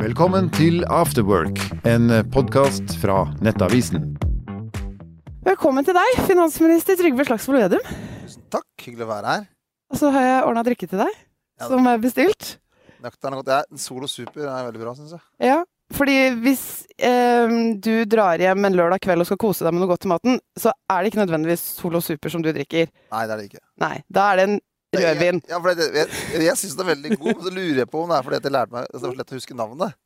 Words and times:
Velkommen 0.00 0.46
til 0.56 0.78
Afterwork, 0.88 1.58
en 1.84 2.06
podkast 2.32 2.94
fra 3.02 3.26
Nettavisen. 3.44 4.14
Velkommen 5.44 5.84
til 5.84 5.92
deg, 5.98 6.14
finansminister 6.24 6.96
Trygve 6.96 7.26
Slagsvold 7.28 7.60
Vedum. 7.60 7.90
Tusen 8.22 8.46
takk, 8.54 8.64
hyggelig 8.86 9.04
å 9.04 9.10
være 9.10 9.34
her. 9.34 9.44
Og 9.92 10.00
så 10.00 10.08
har 10.14 10.24
jeg 10.24 10.46
ordna 10.48 10.62
drikke 10.64 10.88
til 10.88 11.02
deg, 11.02 11.12
Ja. 11.60 11.68
som 11.68 11.86
er 11.92 12.00
bestilt. 12.00 12.54
Nøktern 13.04 13.36
og 13.36 13.44
godt. 13.44 13.52
Ja, 13.52 13.76
Solo 13.76 14.08
Super 14.08 14.48
er 14.48 14.64
veldig 14.70 14.80
bra, 14.80 14.94
syns 14.96 15.12
jeg. 15.12 15.20
Ja, 15.44 15.60
fordi 15.92 16.16
hvis 16.40 16.86
eh, 16.96 17.52
du 17.76 18.04
drar 18.08 18.40
hjem 18.40 18.64
en 18.64 18.72
lørdag 18.80 19.00
kveld 19.04 19.20
og 19.20 19.26
skal 19.28 19.36
kose 19.44 19.62
deg 19.66 19.74
med 19.76 19.82
noe 19.84 19.92
godt 19.92 20.06
til 20.06 20.14
maten, 20.16 20.40
så 20.56 20.72
er 20.88 21.02
det 21.04 21.12
ikke 21.12 21.26
nødvendigvis 21.26 21.68
Solo 21.76 22.00
Super 22.00 22.32
som 22.32 22.40
du 22.40 22.48
drikker. 22.48 22.88
Nei, 23.12 23.26
det 23.28 23.32
er 23.36 23.36
det 23.44 23.50
ikke. 23.52 23.60
Nei, 23.84 23.96
da 24.08 24.30
er 24.32 24.36
det 24.40 24.48
en 24.48 24.60
rødvin. 25.00 25.42
Ja, 25.48 25.58
for 25.58 25.74
det, 25.74 25.88
jeg, 25.96 26.08
jeg, 26.34 26.44
jeg 26.46 26.58
syns 26.60 26.76
den 26.76 26.84
er 26.84 26.94
veldig 26.94 27.18
god, 27.18 27.34
men 27.34 27.44
så 27.46 27.52
lurer 27.54 27.82
jeg 27.82 27.90
på 27.92 28.02
om 28.02 28.10
det 28.12 28.18
er 28.18 28.26
fordi 28.26 28.40
jeg 28.42 28.54
lærte 28.56 28.76
meg 28.76 28.88
så 28.92 29.12
lett 29.16 29.32
å 29.32 29.38
huske 29.38 29.56
navnet. 29.56 29.96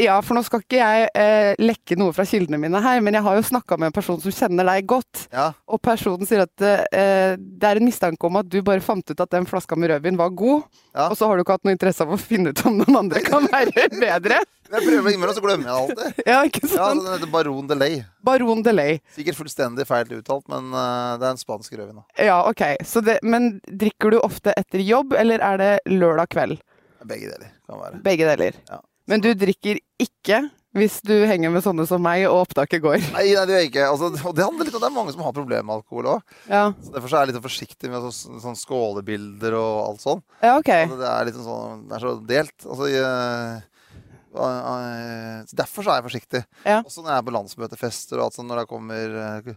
Ja, 0.00 0.14
for 0.24 0.32
nå 0.32 0.40
skal 0.40 0.62
ikke 0.62 0.78
jeg 0.78 1.08
eh, 1.20 1.50
lekke 1.60 1.98
noe 2.00 2.14
fra 2.16 2.24
kildene 2.24 2.56
mine 2.56 2.80
her, 2.80 3.02
men 3.04 3.12
jeg 3.12 3.22
har 3.26 3.34
jo 3.36 3.42
snakka 3.44 3.76
med 3.76 3.90
en 3.90 3.94
person 3.98 4.16
som 4.22 4.32
kjenner 4.32 4.64
deg 4.64 4.86
godt. 4.88 5.26
Ja, 5.34 5.50
Og 5.68 5.82
personen 5.84 6.24
sier 6.26 6.46
at 6.46 6.64
eh, 6.64 7.34
det 7.36 7.68
er 7.68 7.76
en 7.76 7.84
mistanke 7.84 8.24
om 8.24 8.38
at 8.40 8.48
du 8.48 8.56
bare 8.64 8.80
fant 8.80 9.04
ut 9.12 9.20
at 9.20 9.34
den 9.34 9.44
flaska 9.44 9.76
med 9.76 9.92
rødvin 9.92 10.16
var 10.16 10.30
god, 10.32 10.62
Ja. 10.96 11.10
og 11.10 11.16
så 11.20 11.28
har 11.28 11.36
du 11.36 11.42
ikke 11.44 11.58
hatt 11.58 11.68
noe 11.68 11.76
interesse 11.76 12.06
av 12.06 12.14
å 12.16 12.16
finne 12.16 12.54
ut 12.54 12.62
om 12.68 12.78
noen 12.80 12.98
andre 13.02 13.20
kan 13.26 13.44
være 13.52 13.84
bedre. 14.00 14.38
Jeg 14.72 14.80
prøver 14.86 15.10
innimellom, 15.12 15.36
så 15.36 15.42
glemmer 15.44 15.68
jeg 15.68 15.74
det 15.76 15.82
alltid. 15.82 16.22
Ja, 16.32 16.38
ikke 16.48 16.62
Ja, 16.64 16.70
sant? 16.72 17.02
Den 17.04 17.12
heter 17.12 17.32
Baron 17.36 17.68
Delay. 17.68 17.98
Baron 18.24 18.62
Delay. 18.64 18.96
Sikkert 19.12 19.36
fullstendig 19.42 19.84
feil 19.90 20.08
uttalt, 20.16 20.46
men 20.48 20.70
eh, 20.72 21.10
det 21.20 21.26
er 21.28 21.34
en 21.36 21.42
spansk 21.42 21.76
rødvin. 21.76 22.00
da. 22.00 22.06
Ja, 22.30 22.38
ok. 22.48 22.64
Så 22.88 23.04
det, 23.04 23.18
men 23.22 23.58
drikker 23.68 24.16
du 24.16 24.22
ofte 24.24 24.56
etter 24.56 24.80
jobb, 24.80 25.12
eller 25.20 25.44
er 25.52 25.60
det 25.60 25.72
lørdag 25.92 26.32
kveld? 26.32 26.64
Begge 27.04 27.28
deler 27.34 27.52
kan 27.68 27.76
være. 27.84 28.00
Begge 28.08 28.30
deler. 28.32 28.56
Ja. 28.72 28.80
Men 29.10 29.22
du 29.24 29.32
drikker 29.38 29.80
ikke 30.02 30.44
hvis 30.72 31.02
du 31.04 31.12
henger 31.28 31.52
med 31.52 31.60
sånne 31.64 31.84
som 31.84 32.00
meg, 32.00 32.22
og 32.30 32.46
opptaket 32.46 32.80
går. 32.80 33.02
Nei, 33.16 33.26
nei, 33.34 33.42
det 33.44 33.52
gjør 33.52 33.60
jeg 33.60 33.68
ikke. 33.68 33.88
Altså, 33.90 34.08
og 34.30 34.36
det 34.38 34.46
handler 34.46 34.68
litt 34.68 34.76
om 34.78 34.80
det 34.84 34.88
er 34.88 34.94
mange 34.94 35.12
som 35.12 35.24
har 35.26 35.34
problemer 35.36 35.66
med 35.68 35.74
alkohol 35.76 36.08
òg. 36.14 36.36
Ja, 36.48 36.62
Derfor 36.94 37.12
så 37.12 37.18
er 37.18 37.26
jeg 37.26 37.34
litt 37.34 37.44
forsiktig 37.44 37.90
med 37.92 38.06
så, 38.06 38.30
sånn 38.40 38.56
skålebilder 38.56 39.56
og 39.58 39.74
alt 39.90 40.04
sånn. 40.04 40.22
ja 40.40 40.54
ok. 40.56 40.70
Altså, 40.78 40.96
det 41.02 41.10
er 41.10 41.28
litt 41.28 41.42
sånn 41.42 41.84
Det 41.90 41.98
er 41.98 42.06
så 42.06 42.14
delt. 42.30 42.56
Altså, 42.64 42.88
jeg, 42.88 43.60
så 44.32 45.58
derfor 45.60 45.84
så 45.84 45.92
er 45.92 46.00
jeg 46.00 46.06
forsiktig. 46.08 46.42
Ja. 46.64 46.78
Også 46.80 47.04
når 47.04 47.12
jeg 47.12 47.20
er 47.20 47.26
på 47.26 47.34
landsmøtefester 47.36 48.20
og 48.20 48.30
alt 48.30 48.38
sånt, 48.38 48.48
når 48.48 48.62
det 48.62 48.70
kommer 48.70 49.18
øh, 49.26 49.52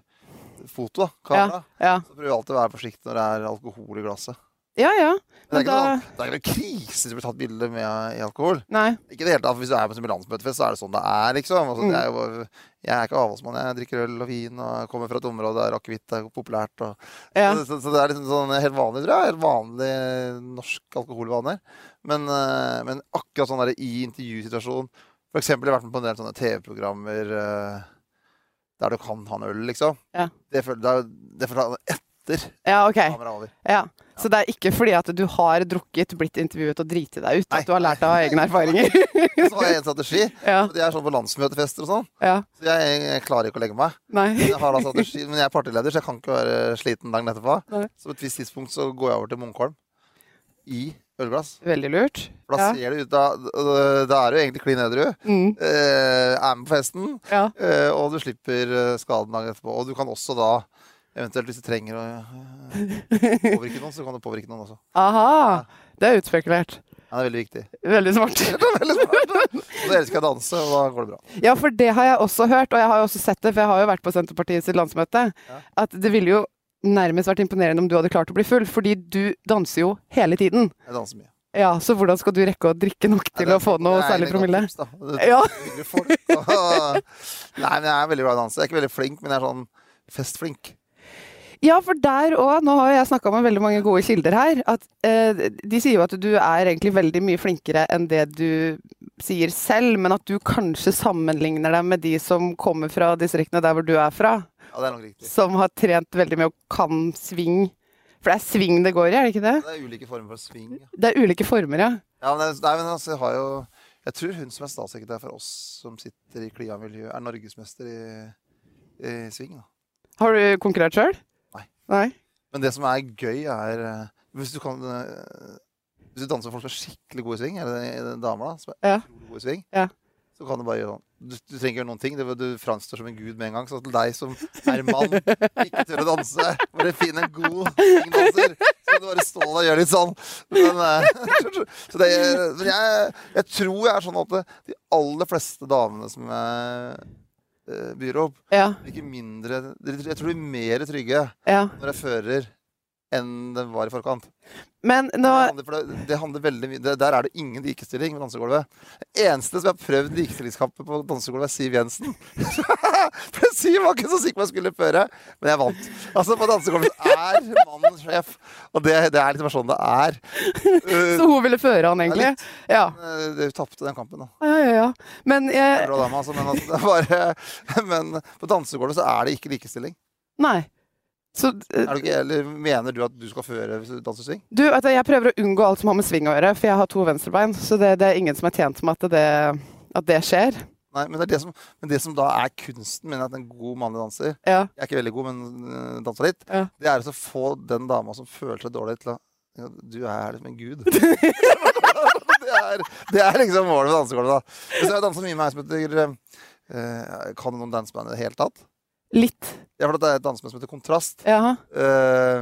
foto, 0.67 1.05
da, 1.05 1.09
kamera, 1.23 1.61
Ja, 1.79 1.95
så 2.01 2.11
prøver 2.11 2.27
jeg 2.27 2.35
alltid 2.35 2.55
å 2.55 2.59
være 2.59 2.75
forsiktig 2.75 3.07
når 3.07 3.19
det 3.21 3.25
er 3.31 3.47
alkohol 3.53 4.01
i 4.01 4.05
glasset. 4.05 4.41
Ja. 4.77 4.91
ja. 4.99 5.13
Men 5.51 5.61
det 5.61 5.61
er 5.61 5.67
da 5.69 5.73
noe, 5.85 5.97
det 6.01 6.19
er 6.25 6.25
ikke 6.25 6.33
noe 6.35 6.55
krise 6.55 7.09
det 7.09 7.15
blir 7.15 7.23
tatt 7.25 7.37
bilde 7.37 7.67
med 7.69 8.15
i 8.17 8.21
alkohol. 8.25 8.63
Nei. 8.73 8.95
Ikke 9.13 9.23
det 9.27 9.35
hele 9.35 9.43
tatt. 9.45 9.53
for 9.53 9.61
Hvis 9.61 9.69
du 9.69 9.75
er 9.77 9.87
på 9.87 10.09
landsmøtefest, 10.11 10.57
så 10.57 10.65
er 10.65 10.73
det 10.73 10.79
sånn 10.81 10.91
det 10.95 11.01
er, 11.05 11.33
liksom. 11.37 11.69
Altså, 11.69 11.83
Mm. 11.85 11.91
det 11.93 11.99
er 11.99 12.07
jo, 12.09 12.47
jeg 12.85 12.95
er 12.95 13.05
ikke 13.07 13.19
avholdsmann. 13.21 13.55
Jeg 13.61 13.75
drikker 13.77 14.03
øl 14.07 14.21
og 14.25 14.27
vin 14.27 14.59
og 14.59 14.89
kommer 14.89 15.07
fra 15.07 15.17
et 15.21 15.27
område 15.29 15.61
der 15.61 15.77
akevitt 15.77 16.11
er 16.17 16.27
populært. 16.33 16.81
Og, 16.81 16.95
Ja. 17.35 17.53
så, 17.55 17.65
så, 17.69 17.77
så 17.85 17.93
det 17.93 18.01
er 18.01 18.07
liksom 18.15 18.25
sånn 18.25 18.55
helt 18.59 18.75
vanlig, 18.75 19.03
tror 19.05 19.13
jeg. 19.15 19.29
Helt 19.31 19.43
vanlig 19.45 19.91
norsk 20.57 20.99
alkoholvaner. 21.03 21.59
Men, 22.03 22.27
eh, 22.27 22.83
men 22.89 23.01
akkurat 23.13 23.47
sånn 23.47 23.61
der 23.65 23.75
i 23.77 24.03
intervjusituasjon 24.05 24.89
For 25.35 25.39
eksempel, 25.41 25.67
jeg 25.67 25.73
har 25.73 25.79
vært 25.81 25.85
med 25.89 25.93
på 25.93 25.99
en 25.99 26.05
del 26.09 26.15
sånne 26.15 26.33
TV-programmer 26.33 27.31
eh, 27.37 27.83
der 28.79 28.89
du 28.89 28.97
kan 28.97 29.25
ha 29.27 29.35
en 29.35 29.43
øl, 29.49 29.65
liksom. 29.67 29.97
Ja. 30.15 30.29
Det 30.51 30.63
føler 30.65 30.85
er- 30.85 31.77
jeg 31.87 31.99
etter 32.27 32.51
Ja, 32.65 32.87
ok. 32.87 32.95
Ja. 33.67 33.83
Så 34.17 34.29
det 34.31 34.39
er 34.41 34.49
ikke 34.53 34.71
fordi 34.71 34.93
at 34.95 35.09
du 35.15 35.25
har 35.27 35.65
drukket, 35.67 36.13
blitt 36.17 36.37
intervjuet 36.39 36.79
og 36.79 36.87
driti 36.87 37.19
deg 37.23 37.41
ut, 37.43 37.47
at 37.51 37.65
du 37.67 37.73
har 37.75 37.83
lært 37.83 38.03
av 38.07 38.15
egne 38.23 38.45
erfaringer? 38.47 38.87
Så 39.49 39.53
har 39.59 39.67
jeg 39.67 39.79
en 39.81 39.83
strategi. 39.85 40.21
ja. 40.47 40.61
Det 40.71 40.81
er 40.85 40.91
sånn 40.95 41.03
på 41.03 41.11
landsmøtefester 41.13 41.83
og 41.83 41.89
sånn. 41.91 42.07
ja. 42.23 42.37
Så 42.57 42.63
jeg, 42.69 43.01
jeg 43.03 43.23
klarer 43.27 43.51
ikke 43.51 43.59
å 43.59 43.65
legge 43.65 43.75
meg. 43.79 43.97
Nei. 44.15 44.29
Jeg 44.39 44.59
har 44.61 44.71
da 44.77 44.79
strategi, 44.85 45.25
men 45.27 45.35
jeg 45.41 45.45
er 45.49 45.53
partileder, 45.53 45.91
så 45.91 45.99
jeg 45.99 46.07
kan 46.07 46.21
ikke 46.21 46.37
være 46.37 46.77
sliten 46.79 47.11
dagen 47.11 47.27
etterpå. 47.33 47.57
Nei. 47.75 47.87
Så 47.99 48.07
på 48.11 48.15
et 48.15 48.23
visst 48.23 48.39
tidspunkt 48.39 48.71
så 48.71 48.87
går 48.95 49.11
jeg 49.11 49.19
over 49.19 49.33
til 49.35 49.41
Munkholm 49.43 49.75
i 50.65 50.85
ølglass. 51.21 51.51
Veldig 51.63 51.89
lurt. 51.93 52.23
For 52.47 52.57
da 52.57 52.63
Ja. 52.63 52.73
ser 52.75 52.89
det 52.95 53.03
ut 53.05 53.09
Da, 53.13 53.35
da 54.09 54.17
er 54.27 54.31
du 54.31 54.37
egentlig 54.39 54.63
klin 54.63 54.79
edru. 54.83 55.05
Mm. 55.23 55.55
Eh, 55.61 56.33
er 56.39 56.55
med 56.55 56.65
på 56.67 56.73
festen, 56.75 57.19
Ja. 57.31 57.49
eh, 57.59 57.91
og 57.91 58.11
du 58.11 58.19
slipper 58.19 58.63
eh, 58.71 58.97
skaden 58.97 59.31
dagen 59.31 59.53
etterpå. 59.53 59.71
Og 59.75 59.87
du 59.87 59.93
kan 59.95 60.07
også 60.07 60.35
da, 60.35 60.49
eventuelt 61.15 61.47
hvis 61.49 61.59
du 61.61 61.65
trenger 61.65 61.95
å 61.95 62.03
eh, 62.05 63.45
påvirke 63.55 63.79
noen, 63.81 63.93
så 63.95 64.03
kan 64.05 64.15
du 64.17 64.21
påvirke 64.23 64.49
noen 64.51 64.65
også. 64.65 64.77
Aha. 64.99 65.65
Det 65.99 66.09
er 66.09 66.19
utspekulert. 66.19 66.79
Ja, 67.05 67.21
det 67.21 67.21
er 67.21 67.27
veldig 67.29 67.43
viktig. 67.45 67.61
Veldig 67.87 68.13
smart. 68.17 68.41
Veldig 68.81 68.95
smart. 68.97 69.35
Så 69.85 69.93
elsker 69.95 70.17
jeg 70.17 70.19
å 70.19 70.25
danse, 70.25 70.57
og 70.59 70.71
da 70.73 70.81
går 70.95 71.05
det 71.05 71.11
bra. 71.13 71.19
Ja, 71.45 71.53
for 71.59 71.69
det 71.71 71.87
har 71.95 72.09
jeg 72.09 72.17
også 72.25 72.47
hørt, 72.51 72.73
og 72.75 72.81
jeg 72.81 72.89
har 72.91 72.99
jo 72.99 73.05
også 73.07 73.21
sett 73.23 73.39
det, 73.45 73.53
for 73.53 73.61
jeg 73.63 73.69
har 73.71 73.83
jo 73.85 73.87
vært 73.93 74.03
på 74.03 74.11
Senterpartiets 74.15 74.67
landsmøte, 74.75 75.21
Ja. 75.47 75.59
at 75.85 75.95
det 75.95 76.11
ville 76.11 76.33
jo 76.33 76.41
nærmest 76.85 77.29
vært 77.31 77.39
imponerende 77.45 77.81
om 77.81 77.87
du 77.89 77.95
hadde 77.95 78.11
klart 78.13 78.29
å 78.33 78.35
bli 78.35 78.43
full, 78.45 78.65
fordi 78.67 78.97
du 78.99 79.21
danser 79.47 79.85
jo 79.85 79.93
hele 80.17 80.35
tiden. 80.37 80.67
Jeg 80.85 80.97
danser 80.97 81.21
mye. 81.21 81.31
Ja, 81.55 81.69
så 81.79 81.95
hvordan 81.95 82.19
skal 82.19 82.33
du 82.35 82.41
rekke 82.49 82.73
å 82.73 82.75
drikke 82.75 83.07
nok 83.07 83.29
til 83.31 83.47
Ja, 83.53 83.55
å 83.55 83.63
få 83.63 83.77
noe 83.79 84.01
er 84.03 84.09
særlig 84.11 84.27
promille? 84.33 84.65
tips. 84.65 84.75
Det- 85.15 85.29
Ja. 85.29 85.39
folk. 85.87 86.11
Nei, 87.63 87.75
men 87.79 87.87
jeg 87.87 87.95
er 87.95 88.09
veldig 88.11 88.25
glad 88.25 88.33
i 88.33 88.35
å 88.35 88.41
danse. 88.43 88.59
Jeg 88.59 88.65
er 88.65 88.69
ikke 88.69 88.79
veldig 88.81 88.91
flink, 88.91 89.21
men 89.23 89.31
jeg 89.31 89.39
er 89.39 89.45
sånn 89.47 89.63
festflink. 90.11 90.73
Ja, 91.65 91.77
for 91.81 91.97
der 91.97 92.35
òg, 92.37 92.59
nå 92.65 92.73
har 92.77 92.91
jeg 92.93 93.07
snakka 93.09 93.31
med 93.33 93.45
veldig 93.47 93.61
mange 93.63 93.81
gode 93.85 94.03
kilder 94.05 94.35
her, 94.37 94.59
at 94.69 94.83
eh, 95.07 95.47
de 95.65 95.79
sier 95.81 95.95
jo 95.97 96.03
at 96.03 96.13
du 96.21 96.33
er 96.35 96.69
egentlig 96.69 96.91
veldig 96.93 97.21
mye 97.25 97.39
flinkere 97.41 97.85
enn 97.93 98.05
det 98.11 98.25
du 98.37 98.77
sier 99.23 99.49
selv, 99.53 99.95
men 100.03 100.13
at 100.13 100.25
du 100.27 100.35
kanskje 100.45 100.93
sammenligner 100.93 101.73
deg 101.73 101.87
med 101.87 102.03
de 102.03 102.11
som 102.21 102.51
kommer 102.59 102.91
fra 102.93 103.13
distriktene 103.17 103.63
der 103.63 103.73
hvor 103.77 103.87
du 103.87 103.95
er 103.95 104.13
fra, 104.13 104.35
Ja, 104.67 104.77
det 104.83 104.89
er 104.89 104.93
nok 104.97 105.05
riktig. 105.07 105.29
som 105.31 105.55
har 105.57 105.71
trent 105.73 106.19
veldig 106.19 106.39
mye 106.41 106.51
og 106.51 106.55
kan 106.75 107.07
sving. 107.17 107.69
For 108.19 108.33
det 108.33 108.37
er 108.39 108.45
sving 108.45 108.83
det 108.85 108.93
går 108.97 109.07
i, 109.09 109.15
er 109.15 109.25
det 109.27 109.33
ikke 109.35 109.45
det? 109.45 109.57
Det 109.65 109.73
er 109.77 109.85
ulike 109.85 110.09
former 110.09 110.35
for 110.35 110.41
sving. 110.41 110.71
Ja, 110.75 110.87
Det 110.97 111.11
er 111.11 111.21
ulike 111.23 111.45
former, 111.47 111.81
ja. 111.81 111.91
ja 112.25 112.33
men, 112.35 112.57
nei, 112.61 112.73
men 112.81 112.89
altså, 112.93 113.13
jeg 113.15 113.21
har 113.23 113.37
jo 113.39 113.47
Jeg 114.05 114.13
tror 114.19 114.33
hun 114.37 114.51
som 114.53 114.65
er 114.67 114.69
statssekretær 114.69 115.21
for 115.23 115.33
oss 115.33 115.47
som 115.81 115.95
sitter 115.97 116.43
i 116.45 116.51
Klia-miljøet, 116.53 117.09
er 117.09 117.23
norgesmester 117.25 117.87
i, 117.89 118.01
i 119.01 119.13
sving. 119.33 119.55
Da. 119.57 119.63
Har 120.21 120.35
du 120.37 120.43
konkurrert 120.61 120.93
sjøl? 120.93 121.15
Nei. 121.55 121.65
Nei? 121.91 122.05
Men 122.55 122.63
det 122.63 122.73
som 122.75 122.85
er 122.87 123.01
gøy, 123.19 123.43
er 123.51 123.83
eh, 123.89 124.05
Hvis 124.35 124.53
du 124.55 124.59
kan 124.63 124.79
eh, 124.83 125.57
Hvis 126.15 126.23
du 126.25 126.29
danser 126.31 126.47
med 126.51 126.55
folk 126.55 126.65
som 126.65 126.71
er 126.71 126.77
skikkelig 126.79 127.25
gode 127.27 127.37
i 127.39 127.43
sving, 127.43 127.59
eller 127.59 128.15
damer 128.23 128.53
da, 128.53 128.57
som 128.61 128.73
er 128.75 128.95
Ja. 128.95 128.99
gode 129.29 129.41
i 129.41 129.45
sving, 129.47 129.65
Ja. 129.75 129.87
så 130.37 130.47
kan 130.47 130.59
du 130.59 130.63
bare 130.67 130.79
gjøre 130.81 130.93
sånn. 130.95 131.01
Du, 131.25 131.33
du 131.35 131.53
trenger 131.57 131.71
ikke 131.71 131.79
gjøre 131.79 131.87
noen 131.89 131.99
ting. 132.03 132.15
Det, 132.19 132.25
du 132.37 132.57
framstår 132.61 132.99
som 132.99 133.07
en 133.07 133.15
gud 133.17 133.37
med 133.39 133.47
en 133.47 133.53
gang. 133.55 133.67
Så 133.71 133.79
til 133.81 133.93
deg 133.95 134.11
som 134.17 134.33
er 134.67 134.83
mann, 134.85 135.13
ikke 135.63 135.85
tør 135.87 136.01
å 136.03 136.07
danse, 136.11 136.47
bare 136.75 136.91
finn 136.99 137.17
en 137.21 137.31
god 137.33 137.69
svingdanser. 137.71 138.55
Så 138.59 138.89
kan 138.91 139.01
du 139.01 139.07
bare 139.09 139.25
stå 139.25 139.39
der 139.45 139.53
og 139.55 139.65
gjøre 139.69 139.79
litt 139.79 139.91
sånn. 139.93 140.11
Men, 140.53 140.81
eh, 140.85 141.07
så 141.91 142.01
det, 142.03 142.09
men 142.59 142.67
jeg, 142.69 143.13
jeg 143.39 143.47
tror 143.55 143.79
jeg 143.87 143.93
er 143.95 144.07
sånn 144.09 144.19
at 144.25 144.35
de 144.71 144.77
aller 144.99 145.31
fleste 145.31 145.71
damene 145.71 146.11
som 146.11 146.27
jeg 146.35 147.07
eh, 147.67 147.93
byr 147.97 148.15
opp, 148.25 148.35
Ja. 148.51 148.73
ikke 148.85 149.03
mindre 149.03 149.73
Jeg 149.85 150.17
tror 150.17 150.27
de 150.31 150.37
er 150.37 150.43
mer 150.55 150.85
trygge 150.85 151.31
ja. 151.47 151.65
når 151.79 151.91
jeg 151.91 151.95
fører, 151.95 152.47
enn 153.17 153.53
den 153.55 153.73
var 153.73 153.89
i 153.89 153.93
forkant. 153.93 154.27
Men 154.85 155.07
Det 155.07 155.27
handler, 155.27 155.87
det, 156.07 156.15
handler 156.21 156.41
veldig 156.43 156.67
mye 156.69 156.93
Der 156.93 157.15
er 157.17 157.25
det 157.25 157.31
ingen 157.33 157.63
likestilling 157.65 158.13
på 158.13 158.19
dansegulvet. 158.21 158.67
Eneste 159.17 159.57
som 159.57 159.71
har 159.71 159.79
prøvd 159.81 160.13
likestillingskampen 160.19 160.85
på 160.85 160.99
dansegulvet, 161.09 161.47
er 161.47 161.53
Siv 161.55 161.73
Jensen. 161.73 162.13
for 163.35 163.55
Siv 163.57 163.79
var 163.81 163.95
ikke 163.95 164.11
så 164.11 164.19
sikker 164.21 164.37
på 164.37 164.45
jeg 164.45 164.51
skulle 164.51 164.73
føre, 164.77 165.07
men 165.41 165.51
jeg 165.51 165.61
vant. 165.63 165.89
Altså 166.13 166.37
På 166.37 166.49
dansegulvet 166.51 167.09
er 167.15 167.39
mannen 167.63 167.97
sjef, 168.03 168.35
og 168.75 168.85
det, 168.85 168.93
det 169.15 169.23
er 169.23 169.33
liksom 169.33 169.49
bare 169.49 169.55
sånn 169.57 169.73
det 169.73 169.79
er. 169.87 170.21
Uh, 170.85 171.15
Så 171.17 171.27
hun 171.33 171.43
ville 171.47 171.61
føre 171.61 171.89
han, 171.89 172.05
egentlig? 172.05 172.29
Ja. 172.69 172.85
uh, 172.93 173.41
Hun 173.41 173.57
tapte 173.57 173.87
den 173.87 173.97
kampen, 173.97 174.21
da. 174.21 174.29
Ja, 174.45 174.55
ja, 174.61 174.77
ja. 174.83 174.87
Men 175.25 175.49
jeg 175.49 175.89
dame, 175.89 176.21
altså, 176.21 176.37
men, 176.37 176.53
altså, 176.53 176.79
bare, 176.85 177.23
men 177.91 178.21
på 178.37 178.53
dansegulvet 178.53 178.99
så 179.01 179.09
er 179.15 179.25
det 179.25 179.39
ikke 179.39 179.55
likestilling. 179.57 179.97
Nei. 180.45 180.59
Så 181.35 181.51
eh, 181.51 181.83
Er 181.83 181.91
du 181.91 181.99
ikke, 182.03 182.19
eller 182.21 182.45
Mener 182.67 182.95
du 182.95 183.01
at 183.05 183.15
du 183.19 183.25
skal 183.29 183.43
føre 183.43 183.79
dansesving? 184.05 184.39
du 184.49 184.63
danser 184.63 184.87
du, 184.87 184.93
jeg 184.95 185.07
prøver 185.07 185.31
å 185.31 185.43
unngå 185.43 185.65
alt 185.65 185.81
som 185.81 185.91
har 185.91 185.99
med 185.99 186.07
sving 186.07 186.29
å 186.31 186.35
gjøre, 186.37 186.53
for 186.55 186.69
jeg 186.69 186.79
har 186.81 186.91
to 186.91 187.03
venstrebein. 187.09 187.55
Så 187.57 187.79
det, 187.81 187.97
det 188.01 188.07
er 188.07 188.21
ingen 188.21 188.37
som 188.37 188.47
er 188.49 188.55
tjent 188.55 188.79
med 188.85 188.95
at 188.95 189.11
det, 189.11 189.27
at 189.99 190.07
det 190.07 190.21
skjer. 190.25 190.61
Nei, 190.95 191.03
men 191.09 191.19
det, 191.19 191.25
er 191.25 191.31
det, 191.33 191.41
som, 191.43 191.51
men 191.83 191.91
det 191.91 191.97
som 191.99 192.13
da 192.15 192.29
er 192.39 192.53
kunsten 192.55 193.11
med 193.11 193.19
at 193.25 193.33
en 193.35 193.49
god 193.49 193.79
mannlig 193.81 193.99
danser 193.99 194.29
Ja. 194.47 194.61
Jeg 194.63 194.79
er 194.79 194.87
ikke 194.87 194.99
veldig 195.01 195.11
god, 195.17 195.25
men 195.27 195.39
øh, 195.67 195.97
danser 196.05 196.29
litt. 196.29 196.45
Ja. 196.47 196.61
Det 196.79 196.87
er 196.87 196.93
altså 196.93 197.11
å 197.11 197.17
få 197.19 197.49
den 197.59 197.89
dama 197.89 198.15
som 198.15 198.27
føler 198.29 198.63
seg 198.63 198.71
dårlig, 198.75 198.95
til 199.03 199.15
å 199.15 199.19
Du 199.83 200.01
er 200.07 200.37
liksom 200.37 200.47
en 200.53 200.55
gud. 200.59 200.85
det, 202.45 202.53
er, 202.61 202.85
det 203.11 203.25
er 203.25 203.41
liksom 203.43 203.67
målet 203.67 203.91
med 203.91 203.97
dansegulvet. 203.97 204.31
da. 204.37 204.55
Hvis 204.77 204.93
jeg 204.93 205.03
dansa 205.03 205.25
mye 205.25 205.35
med 205.35 205.45
ei 205.45 205.51
som 205.51 205.61
heter 205.65 205.99
øh, 206.05 207.27
Kan 207.39 207.55
du 207.55 207.59
noen 207.59 207.75
danseband 207.75 208.11
i 208.11 208.15
det 208.15 208.21
hele 208.23 208.39
tatt? 208.39 208.63
Litt. 209.15 209.51
Ja, 209.79 209.87
for 209.89 209.97
det 209.99 210.07
er 210.09 210.19
et 210.19 210.23
danseband 210.23 210.51
som 210.53 210.59
heter 210.59 210.71
Kontrast. 210.71 211.23
Eh, 211.27 212.39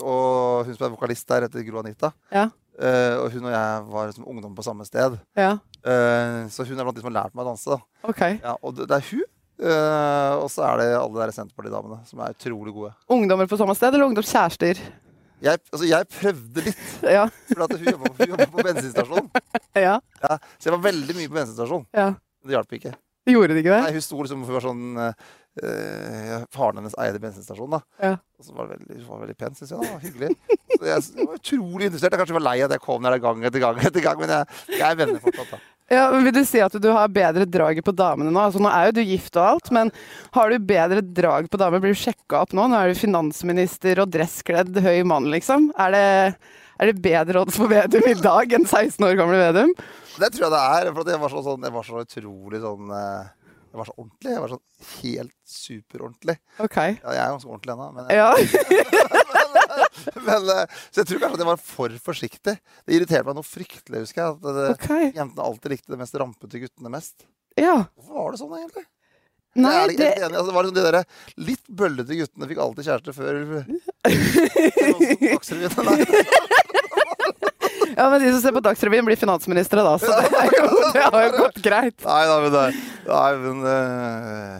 og 0.00 0.66
hun 0.66 0.76
som 0.76 0.86
er 0.86 0.92
vokalist 0.94 1.28
der, 1.28 1.46
heter 1.48 1.64
Gro 1.66 1.80
Anita. 1.82 2.12
Ja. 2.32 2.48
Uh, 2.72 3.18
og 3.20 3.34
hun 3.34 3.44
og 3.44 3.52
jeg 3.52 3.82
var 3.92 4.06
liksom 4.08 4.24
ungdom 4.32 4.54
på 4.56 4.64
samme 4.64 4.84
sted. 4.88 5.18
Ja. 5.36 5.50
Uh, 5.84 6.48
så 6.50 6.64
hun 6.64 6.78
er 6.80 6.86
blant 6.86 6.96
de 6.96 7.02
som 7.04 7.10
har 7.10 7.18
lært 7.18 7.34
meg 7.36 7.44
å 7.44 7.50
danse. 7.50 7.68
Da. 7.76 8.08
Ok. 8.08 8.22
Ja, 8.40 8.54
og 8.64 8.78
det, 8.78 8.86
det 8.90 8.96
er 8.96 9.04
hun. 9.10 9.26
eh, 9.62 10.32
og 10.40 10.48
så 10.50 10.64
er 10.66 10.80
det 10.80 10.86
alle 10.96 11.26
de 11.28 11.34
Senterparti-damene 11.36 11.98
som 12.08 12.22
er 12.24 12.32
utrolig 12.34 12.72
gode. 12.74 12.94
Ungdommer 13.12 13.46
på 13.50 13.58
samme 13.60 13.76
sted, 13.78 13.92
eller 13.94 14.08
ungdomskjærester? 14.08 14.80
Jeg, 15.44 15.60
altså, 15.68 15.84
jeg 15.86 16.08
prøvde 16.16 16.64
litt, 16.70 16.82
Ja. 17.18 17.26
for 17.52 17.66
at 17.68 17.76
hun 17.76 17.92
jobba 17.92 18.10
på, 18.16 18.40
på 18.56 18.66
bensinstasjon. 18.70 19.28
ja. 19.86 19.98
Ja, 20.24 20.36
så 20.56 20.70
jeg 20.70 20.74
var 20.78 20.82
veldig 20.88 21.18
mye 21.20 21.28
på 21.30 21.38
bensinstasjon. 21.38 21.86
ja. 21.94 22.08
Det 22.42 22.56
hjalp 22.56 22.72
ikke. 22.74 22.96
Gjorde 23.30 23.54
det 23.54 23.60
ikke 23.62 23.70
det? 23.76 23.82
Nei, 23.84 23.90
hun 23.94 24.02
sto 24.02 24.16
liksom 24.18 24.40
Hun 24.42 24.56
var 24.56 24.64
sånn 24.64 24.86
eh, 25.60 26.44
Faren 26.54 26.80
hennes 26.80 26.96
eide 27.02 27.20
bensinstasjonen. 27.22 27.82
Ja. 28.00 28.14
Og 28.38 28.46
så 28.46 28.54
var 28.56 28.70
det 28.70 28.78
veldig, 28.80 29.02
var 29.08 29.20
veldig 29.26 29.36
pen, 29.42 29.58
syns 29.58 29.74
jeg. 29.74 29.82
da, 29.82 29.98
Hyggelig. 30.06 30.30
Så 30.72 30.86
jeg, 30.88 31.04
jeg 31.18 31.26
var 31.28 31.36
utrolig 31.42 31.88
interessert. 31.90 32.14
Jeg 32.16 32.22
kanskje 32.22 32.38
var 32.38 32.46
lei 32.48 32.56
at 32.64 32.74
jeg 32.76 32.82
kom 32.86 33.04
der 33.06 33.18
gang 33.22 33.44
etter 33.48 33.62
gang, 33.62 33.82
etter 33.84 34.04
gang 34.04 34.22
men 34.22 34.32
jeg, 34.38 34.62
jeg 34.78 34.88
er 34.88 34.98
venner 35.02 35.22
fortsatt. 35.22 35.52
da. 35.54 35.60
Ja, 35.92 36.06
men 36.14 36.24
Vil 36.24 36.32
du 36.38 36.44
si 36.48 36.60
at 36.64 36.72
du 36.80 36.88
har 36.94 37.10
bedre 37.12 37.44
draget 37.44 37.84
på 37.84 37.92
damene 37.92 38.30
nå? 38.32 38.40
Altså 38.40 38.62
Nå 38.62 38.70
er 38.72 38.86
jo 38.88 38.94
du 38.96 39.02
gift 39.04 39.34
og 39.36 39.44
alt, 39.44 39.68
men 39.74 39.90
har 40.32 40.48
du 40.48 40.64
bedre 40.64 41.02
drag 41.04 41.50
på 41.52 41.60
damer? 41.60 41.82
Blir 41.84 41.92
du 41.92 42.00
sjekka 42.00 42.40
opp 42.46 42.54
nå? 42.56 42.64
Nå 42.70 42.78
er 42.78 42.92
du 42.94 43.00
finansminister 43.02 44.00
og 44.00 44.08
dresskledd 44.14 44.78
høy 44.80 45.02
mann, 45.04 45.28
liksom. 45.34 45.68
Er 45.76 45.92
det, 45.92 46.06
er 46.80 46.88
det 46.92 47.02
bedre 47.04 47.42
odds 47.44 47.58
på 47.60 47.68
Vedum 47.68 48.08
i 48.08 48.16
dag 48.16 48.56
enn 48.56 48.64
16 48.64 49.04
år 49.10 49.18
gamle 49.20 49.42
Vedum? 49.42 49.74
Det 50.16 50.32
tror 50.32 50.46
jeg 50.46 50.54
det 50.54 50.62
er. 50.78 50.88
For 50.96 51.12
jeg 51.12 51.20
var 51.26 51.34
så, 51.34 51.44
sånn, 51.50 51.68
jeg 51.68 51.76
var 51.76 51.86
så 51.90 52.00
utrolig 52.06 52.62
sånn 52.64 52.96
eh, 52.96 53.30
Jeg 53.72 53.80
var 53.80 53.88
så 53.88 53.94
ordentlig. 53.96 54.32
Jeg 54.34 54.42
var 54.44 54.50
sånn 54.52 54.62
helt 55.00 55.34
superordentlig. 55.48 56.34
OK. 56.60 56.76
Ja, 56.76 57.12
jeg 57.16 57.22
er 57.22 57.30
ganske 57.32 57.48
ordentlig 57.48 57.72
ennå, 57.72 57.86
men, 57.96 58.10
Ja. 58.12 58.30
men 60.28 60.50
eh, 60.52 60.80
Så 60.90 61.00
jeg 61.00 61.08
tror 61.08 61.22
kanskje 61.22 61.38
at 61.38 61.44
jeg 61.44 61.48
var 61.48 61.62
for 61.64 61.94
forsiktig. 62.10 62.54
Det 62.60 62.96
irriterte 62.98 63.24
meg 63.30 63.38
noe 63.38 63.48
fryktelig, 63.48 64.02
husker 64.04 64.20
jeg. 64.26 64.34
At 64.36 64.44
det, 64.58 64.66
ok. 64.74 64.90
jentene 65.16 65.46
alltid 65.46 65.72
likte 65.72 65.94
de 65.94 66.00
mest 66.02 66.18
rampete 66.20 66.60
guttene 66.66 66.92
mest. 66.92 67.24
Ja. 67.56 67.78
Hvorfor 67.96 68.18
var 68.18 68.36
det 68.36 68.42
sånn, 68.42 68.58
egentlig? 68.60 68.84
Nei, 69.52 69.72
jeg 69.72 69.96
det 69.98 70.10
enig. 70.16 70.36
Altså, 70.36 70.48
det 70.48 70.56
var 70.56 70.64
liksom 70.64 70.78
de 70.78 70.84
der 70.86 71.44
litt 71.48 71.66
bøllete 71.80 72.16
guttene 72.16 72.48
fikk 72.48 72.60
alltid 72.64 72.86
kjæreste 72.88 73.12
før 73.16 73.32
Dagsrevyen. 75.32 75.72
Ja, 78.02 78.08
men 78.10 78.18
de 78.24 78.32
som 78.34 78.40
ser 78.42 78.54
på 78.56 78.62
Dagsrevyen, 78.66 79.06
blir 79.06 79.18
finansministre, 79.20 79.82
da. 79.86 79.94
Så 80.02 80.10
det, 80.10 80.42
jo, 80.58 80.66
det 80.96 81.02
har 81.06 81.24
jo 81.28 81.32
gått 81.38 81.60
greit. 81.62 82.02
Nei 82.02 82.20
da, 82.26 82.36
men 82.42 82.54
det, 82.56 82.62
nei, 83.06 83.28
men, 83.44 83.60
uh, 83.62 84.56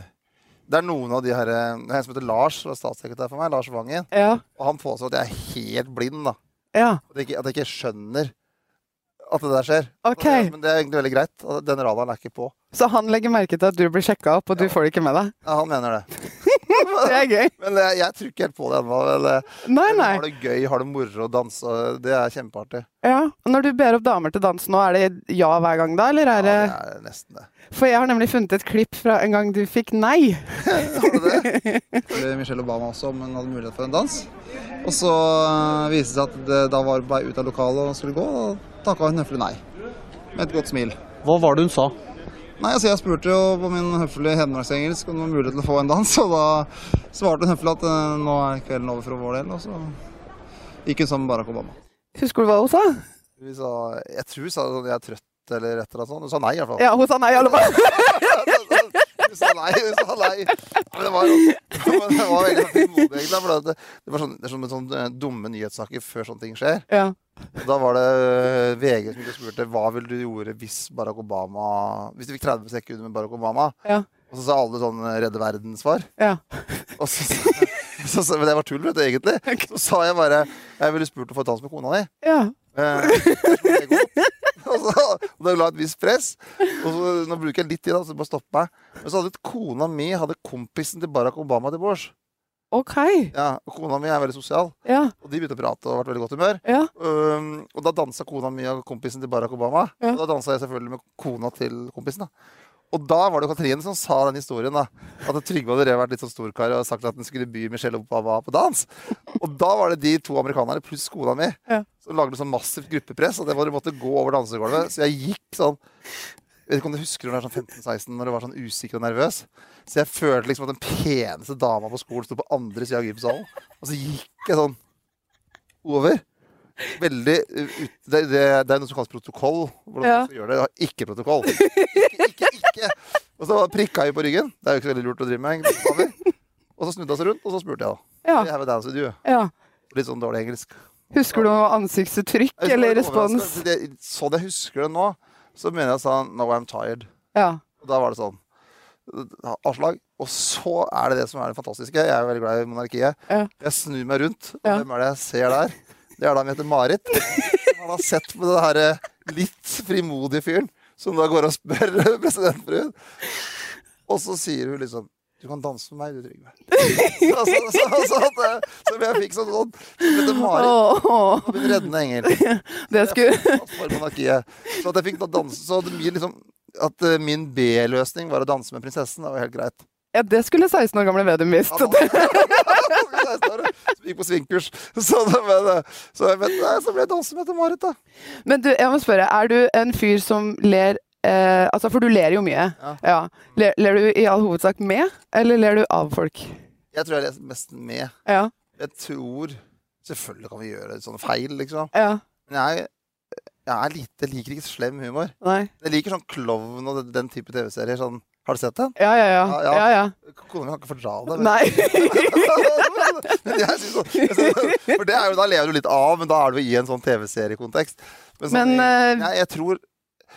det 0.71 0.79
er 0.79 0.85
noen 0.87 1.11
av 1.17 1.25
de 1.25 1.33
her 1.35 1.51
en 1.51 1.83
som 1.91 2.13
heter 2.13 2.23
Lars, 2.25 2.61
som 2.63 2.71
er 2.71 2.79
statssekretær 2.79 3.27
for 3.33 3.41
meg. 3.41 3.51
Lars 3.51 3.67
Vangen. 3.73 4.07
Ja. 4.15 4.37
Og 4.57 4.69
han 4.71 4.79
påstår 4.81 5.11
at 5.11 5.19
jeg 5.19 5.27
er 5.27 5.43
helt 5.57 5.91
blind. 5.97 6.23
da 6.29 6.37
ja. 6.73 6.91
At 7.11 7.19
jeg 7.19 7.27
ikke, 7.27 7.37
at 7.43 7.45
jeg 7.51 7.53
ikke 7.57 7.69
skjønner 7.69 8.31
at 9.33 9.43
det 9.43 9.51
der 9.53 9.67
skjer. 9.67 9.89
Ok. 10.09 10.23
Det- 10.23 10.51
Men 10.55 10.61
det 10.63 10.71
er 10.71 10.79
egentlig 10.79 10.99
veldig 11.03 11.11
greit. 11.13 11.65
Den 11.67 11.83
radaren 11.85 12.09
er 12.15 12.17
ikke 12.21 12.33
på. 12.33 12.47
Så 12.73 12.87
han 12.89 13.09
legger 13.13 13.29
merke 13.33 13.57
til 13.57 13.69
at 13.69 13.77
du 13.77 13.85
blir 13.93 14.01
sjekka 14.05 14.39
opp, 14.39 14.49
og 14.49 14.57
du 14.57 14.65
får 14.71 14.87
det 14.87 14.93
ikke 14.93 15.03
med 15.05 15.13
deg? 15.19 15.31
Ja, 15.45 15.59
han 15.59 15.69
mener 15.69 15.99
det. 15.99 16.03
Det 16.73 17.13
er 17.15 17.27
gøy. 17.29 17.49
Men 17.61 17.77
jeg, 17.79 17.97
jeg 17.99 18.15
tror 18.17 18.29
ikke 18.29 18.43
helt 18.47 18.55
på 18.57 18.69
det 18.71 18.79
ennå. 18.81 18.99
eh. 19.29 19.99
Har 20.17 20.23
det 20.25 20.31
gøy, 20.41 20.63
har 20.71 20.81
det 20.81 20.87
moro 20.89 21.25
å 21.25 21.29
danse. 21.31 21.75
Det 22.03 22.13
er 22.17 22.33
kjempeartig. 22.33 22.81
Ja. 23.05 23.19
Og 23.29 23.51
Når 23.53 23.65
du 23.67 23.69
ber 23.77 23.97
opp 23.97 24.05
damer 24.05 24.33
til 24.33 24.41
dans 24.43 24.65
nå, 24.73 24.79
er 24.81 24.97
det 24.97 25.35
ja 25.37 25.51
hver 25.63 25.79
gang 25.83 25.93
da, 25.99 26.09
eller 26.09 26.27
Ja, 26.31 26.35
er 26.39 26.47
det 26.47 26.55
det 26.63 26.95
er 26.95 27.03
nesten 27.05 27.37
det. 27.37 27.45
For 27.73 27.89
jeg 27.89 27.99
har 28.01 28.09
nemlig 28.09 28.29
funnet 28.31 28.55
et 28.57 28.65
klipp 28.67 28.97
fra 28.97 29.19
en 29.23 29.35
gang 29.35 29.53
du 29.55 29.61
fikk 29.69 29.93
nei. 29.95 30.33
Har 30.65 31.13
du 31.13 31.29
det? 31.29 31.81
Michelle 32.41 32.65
Obama 32.65 32.89
også 32.91 33.11
om 33.13 33.21
hun 33.21 33.37
hadde 33.37 33.53
mulighet 33.53 33.77
for 33.77 33.85
en 33.87 33.93
dans. 33.93 34.19
Og 34.83 34.91
så 34.97 35.13
øh, 35.13 35.93
viste 35.93 36.17
det 36.17 36.17
seg 36.17 36.23
at 36.25 36.47
det 36.49 36.61
da 36.73 36.81
var 36.85 37.05
på 37.05 37.13
vei 37.15 37.23
ut 37.29 37.37
av 37.39 37.47
lokalet 37.47 37.91
og 37.93 37.97
skulle 37.97 38.17
gå, 38.17 38.25
og 38.25 38.83
takka 38.87 39.11
hun 39.11 39.21
høflig 39.21 39.41
nei. 39.45 39.53
Med 40.33 40.47
et 40.47 40.55
godt 40.57 40.73
smil. 40.73 40.93
Hva 41.23 41.37
var 41.39 41.55
det 41.55 41.67
hun 41.69 41.71
sa? 41.71 41.87
Nei, 42.61 42.71
altså 42.75 42.91
Jeg 42.91 42.99
spurte 43.01 43.31
jo 43.31 43.39
på 43.61 43.69
min 43.73 43.89
høflige 43.97 44.37
hedmarksengelsk 44.39 45.09
om 45.09 45.17
det 45.17 45.23
var 45.25 45.31
mulighet 45.33 45.55
til 45.57 45.63
å 45.63 45.65
få 45.65 45.79
en 45.81 45.89
dans, 45.89 46.13
og 46.21 46.33
da 46.33 46.43
svarte 47.15 47.47
hun 47.47 47.53
høflig 47.55 47.73
at 47.73 47.85
øh, 47.89 48.13
nå 48.21 48.35
er 48.45 48.61
kvelden 48.67 48.93
over 48.93 49.07
for 49.07 49.23
vår 49.23 49.39
del, 49.39 49.51
og 49.55 49.63
så 49.63 49.79
gikk 50.87 51.03
hun 51.03 51.09
sammen 51.09 51.25
med 51.25 51.33
Barack 51.33 51.51
Obama. 51.53 51.75
Husker 52.21 52.45
du 52.45 52.51
hva 52.51 52.59
hun 52.61 52.71
sa? 52.71 52.83
Hun 53.41 53.55
sa, 53.57 53.71
jeg 54.19 54.27
tror 54.29 54.47
hun 54.47 54.53
sa 54.53 54.67
sånn, 54.69 54.89
jeg 54.91 54.99
er 54.99 55.05
trøtt 55.09 55.55
eller 55.57 55.81
et 55.81 55.89
eller 55.89 56.03
annet 56.03 56.13
sånt. 56.13 56.23
Hun 56.23 56.31
sa 56.31 56.39
nei 56.39 56.53
i 56.55 56.61
hvert 56.61 56.71
fall. 56.71 56.83
Ja, 56.85 56.93
hun 56.95 57.09
sa 57.09 57.19
nei 57.19 57.33
i 57.33 57.39
alle 57.41 57.51
fall. 57.51 58.69
Hun 59.33 59.39
sa 59.39 59.49
nei, 59.57 59.71
hun 59.73 59.95
sa 59.97 60.15
nei. 60.19 60.43
Men 60.93 61.05
det 61.07 61.11
var, 61.13 61.29
det 61.73 62.25
var 62.29 62.43
veldig 62.45 62.61
sånn 62.61 62.73
frimodig, 62.75 63.21
egentlig. 63.23 63.39
For 63.41 63.49
det, 63.49 63.73
det 63.73 64.13
var 64.13 64.21
sånn, 64.21 64.35
det 64.37 64.45
er 64.45 64.51
sånn, 64.53 64.65
sånne 64.69 64.99
eh, 64.99 65.13
dumme 65.23 65.49
nyhetssaker 65.49 66.03
før 66.05 66.27
sånne 66.27 66.43
ting 66.43 66.57
skjer. 66.59 66.83
Ja. 66.93 67.07
Da 67.65 67.77
var 67.81 67.97
det 67.97 68.03
eh, 68.13 68.75
VG 68.77 69.07
som 69.15 69.31
spurte 69.39 69.65
hva 69.73 69.87
ville 69.95 70.11
du 70.11 70.19
gjøre 70.19 70.53
hvis 70.61 70.83
Barack 70.93 71.17
Obama 71.17 72.11
Hvis 72.13 72.29
du 72.29 72.35
fikk 72.35 72.43
30 72.45 72.69
sekunder 72.75 73.07
med 73.07 73.15
Barack 73.15 73.33
Obama. 73.33 73.71
Ja. 73.89 74.03
Og 74.29 74.37
så 74.37 74.45
sa 74.45 74.59
alle 74.61 74.81
sånn 74.83 75.01
eh, 75.01 75.17
Redde 75.25 75.41
verden-svar. 75.41 76.05
Ja. 76.21 76.35
Og 76.99 77.09
så, 77.09 77.25
så, 78.11 78.21
så, 78.21 78.37
men 78.37 78.45
det 78.51 78.57
var 78.59 78.69
tull, 78.69 78.85
vet 78.85 78.99
du, 78.99 79.01
egentlig. 79.07 79.39
Så 79.73 79.81
sa 79.87 80.03
jeg 80.05 80.19
bare 80.19 80.43
Jeg 80.45 80.97
ville 80.99 81.09
spurt 81.09 81.33
å 81.33 81.39
få 81.39 81.47
et 81.47 81.49
dans 81.49 81.65
med 81.65 81.73
kona 81.73 81.97
di. 81.97 82.05
ja. 82.29 82.43
Eh. 82.77 84.29
og, 84.77 84.89
så, 84.89 85.05
og 85.29 85.47
det 85.47 85.53
la 85.59 85.69
et 85.71 85.79
visst 85.79 85.99
press. 86.01 86.33
Og 86.59 86.89
så, 86.89 87.13
nå 87.29 87.37
bruker 87.41 87.63
jeg 87.63 87.71
litt 87.71 87.83
tid, 87.83 87.93
da, 87.95 88.01
så 88.07 88.15
bare 88.17 88.29
stopp 88.29 88.45
meg. 88.55 88.73
Men 89.01 89.07
så 89.13 89.21
hadde 89.21 89.41
kona 89.45 89.87
mi 89.91 90.11
hadde 90.17 90.37
kompisen 90.45 91.03
til 91.03 91.11
Barack 91.13 91.37
Obama 91.41 91.71
til 91.73 91.81
bords. 91.83 92.09
OK. 92.73 92.95
Ja, 93.35 93.51
og 93.69 93.75
kona 93.77 93.99
mi 94.01 94.09
er 94.09 94.17
veldig 94.23 94.33
sosial, 94.33 94.71
Ja. 94.89 95.03
og 95.21 95.29
de 95.29 95.37
begynte 95.37 95.53
å 95.53 95.59
prate 95.59 95.91
og 95.91 95.99
vært 95.99 96.09
veldig 96.09 96.23
godt 96.23 96.33
humør. 96.33 96.59
Ja. 96.65 96.79
Um, 96.97 97.51
og 97.69 97.85
da 97.85 97.93
dansa 97.93 98.25
kona 98.25 98.49
mi 98.49 98.65
og 98.71 98.81
kompisen 98.89 99.21
til 99.21 99.29
Barack 99.29 99.53
Obama. 99.53 99.85
Ja. 100.01 100.15
Og 100.15 100.23
da 100.23 100.31
dansa 100.33 100.55
jeg 100.55 100.63
selvfølgelig 100.63 100.95
med 100.95 101.03
kona 101.21 101.53
til 101.53 101.83
kompisen. 101.93 102.25
da 102.25 102.63
Og 102.93 103.07
da 103.09 103.17
var 103.33 103.41
det 103.41 103.49
Katrine 103.49 103.81
som 103.81 103.95
sa 103.97 104.19
den 104.27 104.37
historien. 104.37 104.73
da 104.75 104.83
At 105.25 105.39
Trygve 105.47 105.73
hadde 105.73 105.95
vært 105.97 106.11
litt 106.13 106.21
sånn 106.21 106.29
storkar 106.31 106.75
og 106.77 106.85
sagt 106.85 107.03
at 107.09 107.15
han 107.17 107.25
skulle 107.25 107.47
by 107.49 107.67
Michelle 107.73 107.97
Obama 107.97 108.35
på 108.45 108.53
dans. 108.53 108.85
Og 109.41 109.57
da 109.57 109.71
var 109.79 109.89
det 109.95 110.01
de 110.03 110.11
to 110.21 110.37
amerikanerne 110.37 110.83
pluss 110.85 111.07
kona 111.09 111.33
mi 111.39 111.49
Ja. 111.69 111.81
som 112.03 112.15
lagde 112.15 112.37
sånn 112.37 112.51
massivt 112.53 112.89
gruppepress. 112.91 113.39
Og 113.41 113.47
det 113.49 113.55
var 113.57 113.65
de 113.65 113.71
måtte 113.73 113.91
gå 113.97 114.13
over 114.13 114.31
dansegulvet. 114.37 114.91
Så 114.93 115.01
jeg 115.07 115.19
gikk 115.33 115.57
sånn 115.57 115.77
Jeg 116.63 116.77
vet 116.77 116.79
ikke 116.79 116.85
om 116.87 116.93
du 116.95 117.01
husker 117.01 117.27
når 117.27 117.33
du 117.33 117.35
var 117.41 117.49
sånn 117.49 117.67
15-16 117.67 118.13
når 118.17 118.25
du 118.25 118.31
var 118.31 118.41
sånn 118.45 118.53
usikker 118.55 118.95
og 118.95 119.01
nervøs. 119.03 119.41
Så 119.89 119.97
jeg 119.99 120.07
følte 120.07 120.47
liksom 120.47 120.69
at 120.69 120.75
den 120.77 120.83
peneste 120.85 121.57
dama 121.59 121.89
på 121.91 121.99
skolen 121.99 122.23
sto 122.23 122.37
på 122.39 122.45
andre 122.55 122.85
sida 122.87 123.01
av 123.01 123.07
gymsalen. 123.09 123.43
Og 123.81 123.89
så 123.89 123.97
gikk 123.99 124.47
jeg 124.47 124.55
sånn 124.61 124.77
over. 125.83 126.21
Veldig 127.03 127.35
uh, 127.51 127.75
ut, 127.83 127.97
det, 128.09 128.21
det, 128.31 128.43
det 128.65 128.73
er 128.73 128.79
noe 128.81 128.87
som 128.89 128.95
kalles 128.97 129.11
protokoll. 129.11 129.67
Hvordan 129.85 130.07
Ja. 130.07 130.21
du 130.23 130.31
skal 130.31 130.39
gjøre 130.39 130.47
det. 130.47 130.55
Jeg 130.55 130.63
har 130.63 130.87
ikke 130.87 131.09
protokoll. 131.11 131.43
Ikke, 132.23 132.29
ikke, 132.29 132.49
ikke. 132.73 133.21
Og 133.39 133.49
så 133.49 133.59
prikka 133.73 134.05
jeg 134.07 134.15
på 134.17 134.23
ryggen. 134.25 134.49
Det 134.61 134.69
er 134.71 134.75
jo 134.77 134.81
ikke 134.81 134.89
så 134.89 134.93
veldig 134.93 135.05
lurt 135.09 135.21
å 135.23 135.27
drive 135.29 135.43
med. 135.45 135.59
egentlig. 135.63 136.33
Og 136.73 136.87
så 136.87 136.95
snudde 136.97 137.13
hun 137.13 137.19
seg 137.21 137.27
rundt, 137.29 137.43
og 137.45 137.53
så 137.53 137.59
spurte 137.63 137.85
jeg, 137.85 137.93
da. 137.93 138.31
Ja. 138.33 138.37
Have 138.51 138.65
a 138.65 138.69
dance 138.69 138.89
with 138.89 138.97
you. 138.99 139.11
ja. 139.27 139.43
Litt 139.93 140.07
sånn 140.07 140.21
dårlig 140.23 140.39
engelsk. 140.47 140.71
Husker 141.13 141.45
du 141.45 141.49
noe 141.51 141.67
ansiktsuttrykk 141.75 142.63
eller 142.65 142.95
respons? 142.97 143.59
Det, 143.61 143.75
sånn 144.01 144.33
jeg 144.33 144.47
husker 144.47 144.87
det 144.87 144.91
nå, 144.95 145.11
så 145.53 145.69
mener 145.69 145.91
jeg 145.93 146.01
sånn 146.01 146.31
No, 146.33 146.47
I'm 146.49 146.65
tired. 146.65 147.03
Ja. 147.37 147.59
Og 147.83 147.91
da 147.91 147.99
var 148.01 148.15
det 148.15 148.17
sånn 148.17 148.39
avslag. 149.67 149.99
Og 150.21 150.29
så 150.31 150.73
er 150.89 151.11
det 151.13 151.19
det 151.21 151.27
som 151.29 151.41
er 151.43 151.51
det 151.51 151.57
fantastiske. 151.59 151.99
Jeg 151.99 152.09
er 152.15 152.25
veldig 152.25 152.41
glad 152.41 152.61
i 152.63 152.69
monarkiet. 152.71 153.19
Ja. 153.29 153.43
Jeg 153.67 153.75
snur 153.75 154.05
meg 154.09 154.23
rundt, 154.23 154.53
og 154.63 154.69
hvem 154.71 154.93
er 154.95 155.03
det 155.03 155.09
jeg 155.11 155.21
ser 155.27 155.53
der? 155.53 155.75
Det 156.13 156.23
er 156.29 156.31
da 156.31 156.39
han 156.41 156.49
heter 156.53 156.67
Marit. 156.69 157.13
Som 157.13 157.83
han 157.83 157.91
har 157.93 158.03
sett 158.05 158.33
på 158.33 158.45
den 158.47 158.61
her 158.63 158.79
eh, 158.81 159.07
litt 159.35 159.75
frimodige 159.87 160.43
fyren 160.45 160.69
som 160.99 161.17
da 161.17 161.27
går 161.31 161.49
og 161.49 161.55
spør 161.55 161.97
presidentfruen. 162.23 162.93
Og 164.11 164.21
så 164.21 164.37
sier 164.39 164.73
hun 164.73 164.81
liksom 164.83 165.09
du 165.43 165.49
kan 165.49 165.59
danse 165.59 165.91
med 165.91 165.99
meg, 165.99 166.13
du, 166.15 166.21
Trygve. 166.23 166.51
Så, 167.35 167.45
så, 167.51 167.87
så, 168.07 168.19
så, 168.31 168.51
så 168.87 168.93
jeg 169.01 169.23
fikk 169.25 169.33
sånn 169.35 169.49
sånn 169.51 169.73
Som 169.75 170.19
heter 170.21 170.37
Marit. 170.39 170.67
Åh, 170.69 171.07
åh. 171.11 171.49
Min 171.51 171.65
reddende 171.67 171.99
engel. 171.99 172.29
Det 172.95 173.03
skulle 173.09 173.35
Så 173.35 174.93
at 174.93 175.01
jeg 175.01 175.05
fikk 175.09 175.19
da 175.19 175.27
danse 175.33 175.59
Så 175.59 175.81
blir 175.83 176.15
liksom 176.15 176.37
at 176.81 177.05
eh, 177.05 177.19
min 177.21 177.43
B-løsning 177.53 178.31
var 178.31 178.45
å 178.45 178.47
danse 178.47 178.71
med 178.73 178.81
prinsessen. 178.85 179.27
Det 179.27 179.33
var 179.35 179.43
helt 179.43 179.53
greit. 179.53 179.83
Ja, 180.15 180.23
det 180.23 180.45
skulle 180.47 180.71
16 180.71 180.95
år 181.01 181.09
gamle 181.09 181.27
Vedum 181.27 181.51
visst. 181.53 181.75
Ja, 181.75 181.91
da- 183.43 183.71
Så 183.89 183.97
vi 184.03 184.11
gikk 184.11 184.19
på 184.21 184.27
svingkurs. 184.27 184.69
Så, 184.97 185.23
men, 185.29 185.69
så, 186.15 186.33
men, 186.39 186.57
så 186.83 186.93
ble 186.93 187.03
jeg 187.05 187.11
danser 187.11 187.39
med 187.39 187.49
til 187.49 187.57
Marit, 187.57 187.81
da. 187.83 187.93
Men 188.49 188.63
du, 188.63 188.69
jeg 188.73 188.91
må 188.93 189.01
spørre, 189.03 189.27
er 189.29 189.51
du 189.51 189.57
en 189.81 189.93
fyr 189.97 190.21
som 190.23 190.53
ler 190.63 190.99
eh, 191.25 191.67
Altså, 191.73 191.89
for 191.93 192.03
du 192.03 192.09
ler 192.11 192.35
jo 192.37 192.43
mye. 192.45 192.69
Ja. 193.03 193.19
Ler, 193.59 193.75
ler 193.81 193.99
du 193.99 194.09
i 194.11 194.25
all 194.29 194.43
hovedsak 194.45 194.81
med, 194.83 195.11
eller 195.33 195.61
ler 195.61 195.81
du 195.81 195.85
av 195.89 196.11
folk? 196.15 196.43
Jeg 196.93 197.07
tror 197.07 197.19
jeg 197.19 197.27
ler 197.29 197.45
mest 197.49 197.71
med. 197.73 198.07
Ja. 198.29 198.47
Jeg 198.79 198.97
tror 198.97 199.53
Selvfølgelig 200.03 200.49
kan 200.51 200.59
vi 200.59 200.73
gjøre 200.73 200.97
sånne 200.99 201.19
feil, 201.23 201.53
liksom. 201.55 201.87
Ja. 201.95 202.17
Men 202.51 202.57
jeg 202.59 202.87
jeg, 203.63 203.91
lite, 203.93 204.25
jeg 204.25 204.31
liker 204.33 204.55
ikke 204.57 204.65
slem 204.67 204.97
humor. 204.99 205.29
Nei. 205.45 205.61
Jeg 205.85 205.93
liker 205.93 206.17
sånn 206.17 206.25
klovn 206.27 206.89
og 206.89 206.97
den, 206.99 207.11
den 207.15 207.29
type 207.31 207.53
TV-serier. 207.55 207.95
Sånn, 208.01 208.17
har 208.43 208.57
du 208.57 208.59
sett 208.59 208.75
den? 208.75 208.91
Ja, 208.99 209.11
ja, 209.15 209.27
ja. 209.31 209.43
Ja, 209.63 209.73
ja. 209.73 209.89
ja. 209.91 210.31
Kona 210.51 210.73
kan 210.73 210.81
ikke 210.81 210.89
fordra 210.91 211.13
det. 211.23 211.37
Men, 211.39 211.45
Nei. 211.47 211.63
jeg 213.53 213.69
jeg 213.69 214.97
for 214.97 215.07
det 215.07 215.15
er 215.15 215.29
jo, 215.29 215.37
da 215.37 215.45
lever 215.47 215.69
du 215.71 215.77
litt 215.77 215.87
av, 215.89 216.17
men 216.19 216.29
da 216.29 216.39
er 216.43 216.55
du 216.55 216.59
i 216.61 216.75
en 216.79 216.87
sånn 216.89 217.03
TV-seriekontekst. 217.03 218.01
Men, 218.41 218.49
sånn, 218.49 218.73
Men, 218.75 218.81
eh, 218.83 219.11
jeg, 219.21 219.37
jeg 219.43 219.49
tror 219.53 219.79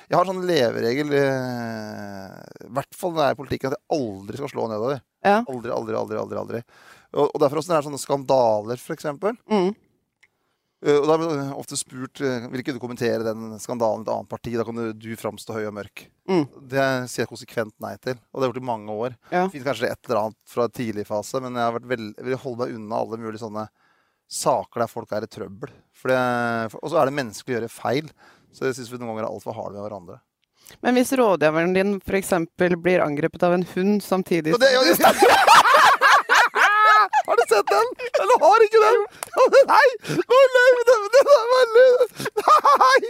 Jeg 0.07 0.15
har 0.19 0.29
sånn 0.29 0.45
leveregel, 0.47 1.09
eh, 1.19 2.35
i 2.67 2.71
hvert 2.77 2.99
fall 2.99 3.15
når 3.15 3.23
jeg 3.23 3.33
er 3.33 3.37
i 3.37 3.41
politikken, 3.41 3.73
at 3.73 3.79
jeg 3.81 3.99
aldri 3.99 4.39
skal 4.39 4.53
slå 4.53 4.69
nedover. 4.71 5.01
Ja. 5.27 5.41
Aldri, 5.41 5.73
aldri, 5.75 5.97
aldri. 5.99 6.21
aldri, 6.21 6.39
aldri. 6.43 6.61
Og, 7.17 7.31
og 7.33 7.41
derfor 7.43 7.59
også 7.63 7.73
når 7.73 7.77
det 7.77 7.81
er 7.81 7.89
sånne 7.89 8.03
skandaler, 8.05 8.83
f.eks. 8.83 9.09
Mm. 9.51 9.73
Uh, 10.87 11.01
og 11.01 11.07
da 11.11 11.17
blir 11.19 11.33
det 11.35 11.47
ofte 11.59 11.79
spurt 11.81 12.21
uh, 12.23 12.47
vil 12.53 12.63
ikke 12.63 12.77
du 12.77 12.81
kommentere 12.83 13.25
den 13.27 13.57
skandalen 13.63 14.05
i 14.05 14.07
et 14.07 14.13
annet 14.15 14.31
parti. 14.31 14.53
Da 14.55 14.67
kan 14.69 14.79
du, 14.79 14.85
du 14.95 15.09
framstå 15.19 15.57
høy 15.57 15.65
og 15.67 15.75
mørk. 15.81 16.05
Mm. 16.31 16.45
Det 16.71 16.87
sier 17.11 17.25
jeg 17.25 17.33
konsekvent 17.33 17.75
nei 17.83 17.95
til. 17.99 18.15
Og 18.31 18.39
det 18.39 18.45
har 18.45 18.47
jeg 18.47 18.55
gjort 18.55 18.63
i 18.63 18.71
mange 18.71 18.97
år. 19.07 19.17
Ja. 19.33 19.43
Det 19.47 19.57
finnes 19.57 19.69
kanskje 19.71 19.91
et 19.91 20.09
eller 20.11 20.23
annet 20.23 20.39
fra 20.55 20.69
tidlig 20.71 21.07
fase, 21.09 21.43
men 21.43 21.59
jeg 21.59 21.67
har 21.69 21.75
vært 21.81 21.91
veld, 21.91 22.15
vil 22.31 22.41
holde 22.45 22.63
meg 22.63 22.79
unna 22.79 23.03
alle 23.03 23.21
mulige 23.25 23.43
sånne 23.43 23.67
saker 24.27 24.83
der 24.83 24.91
folk 24.91 25.13
er 25.15 25.27
i 25.27 25.31
trøbbel. 25.31 25.71
Det- 26.07 26.79
Og 26.83 26.91
så 26.91 27.01
er 27.01 27.07
det 27.11 27.15
menneskelig 27.19 27.55
å 27.55 27.61
gjøre 27.61 27.71
feil. 27.73 28.09
Så 28.53 28.67
jeg 28.67 28.75
syns 28.79 28.91
vi 28.91 28.99
noen 28.99 29.13
ganger 29.15 29.27
er 29.27 29.33
altfor 29.35 29.55
harde 29.55 29.77
med 29.77 29.85
hverandre. 29.85 30.21
Men 30.83 30.97
hvis 30.99 31.13
rådgiveren 31.15 31.75
din 31.77 32.01
f.eks. 32.03 32.33
blir 32.83 33.05
angrepet 33.05 33.43
av 33.47 33.53
en 33.55 33.63
hund 33.75 34.03
samtidig 34.03 34.57
det, 34.59 34.73
ja, 34.73 34.83
det, 34.83 34.99
har 35.05 35.15
du 35.15 35.56
sett 37.57 37.73
den? 37.73 37.93
Eller 38.23 38.45
har 38.45 38.65
ikke 38.67 38.83
den? 38.85 38.99
Nei! 39.73 39.87
Å, 40.17 40.41
nei, 40.57 40.69
men 40.77 40.85
den, 40.91 41.01
Nei! 42.83 43.01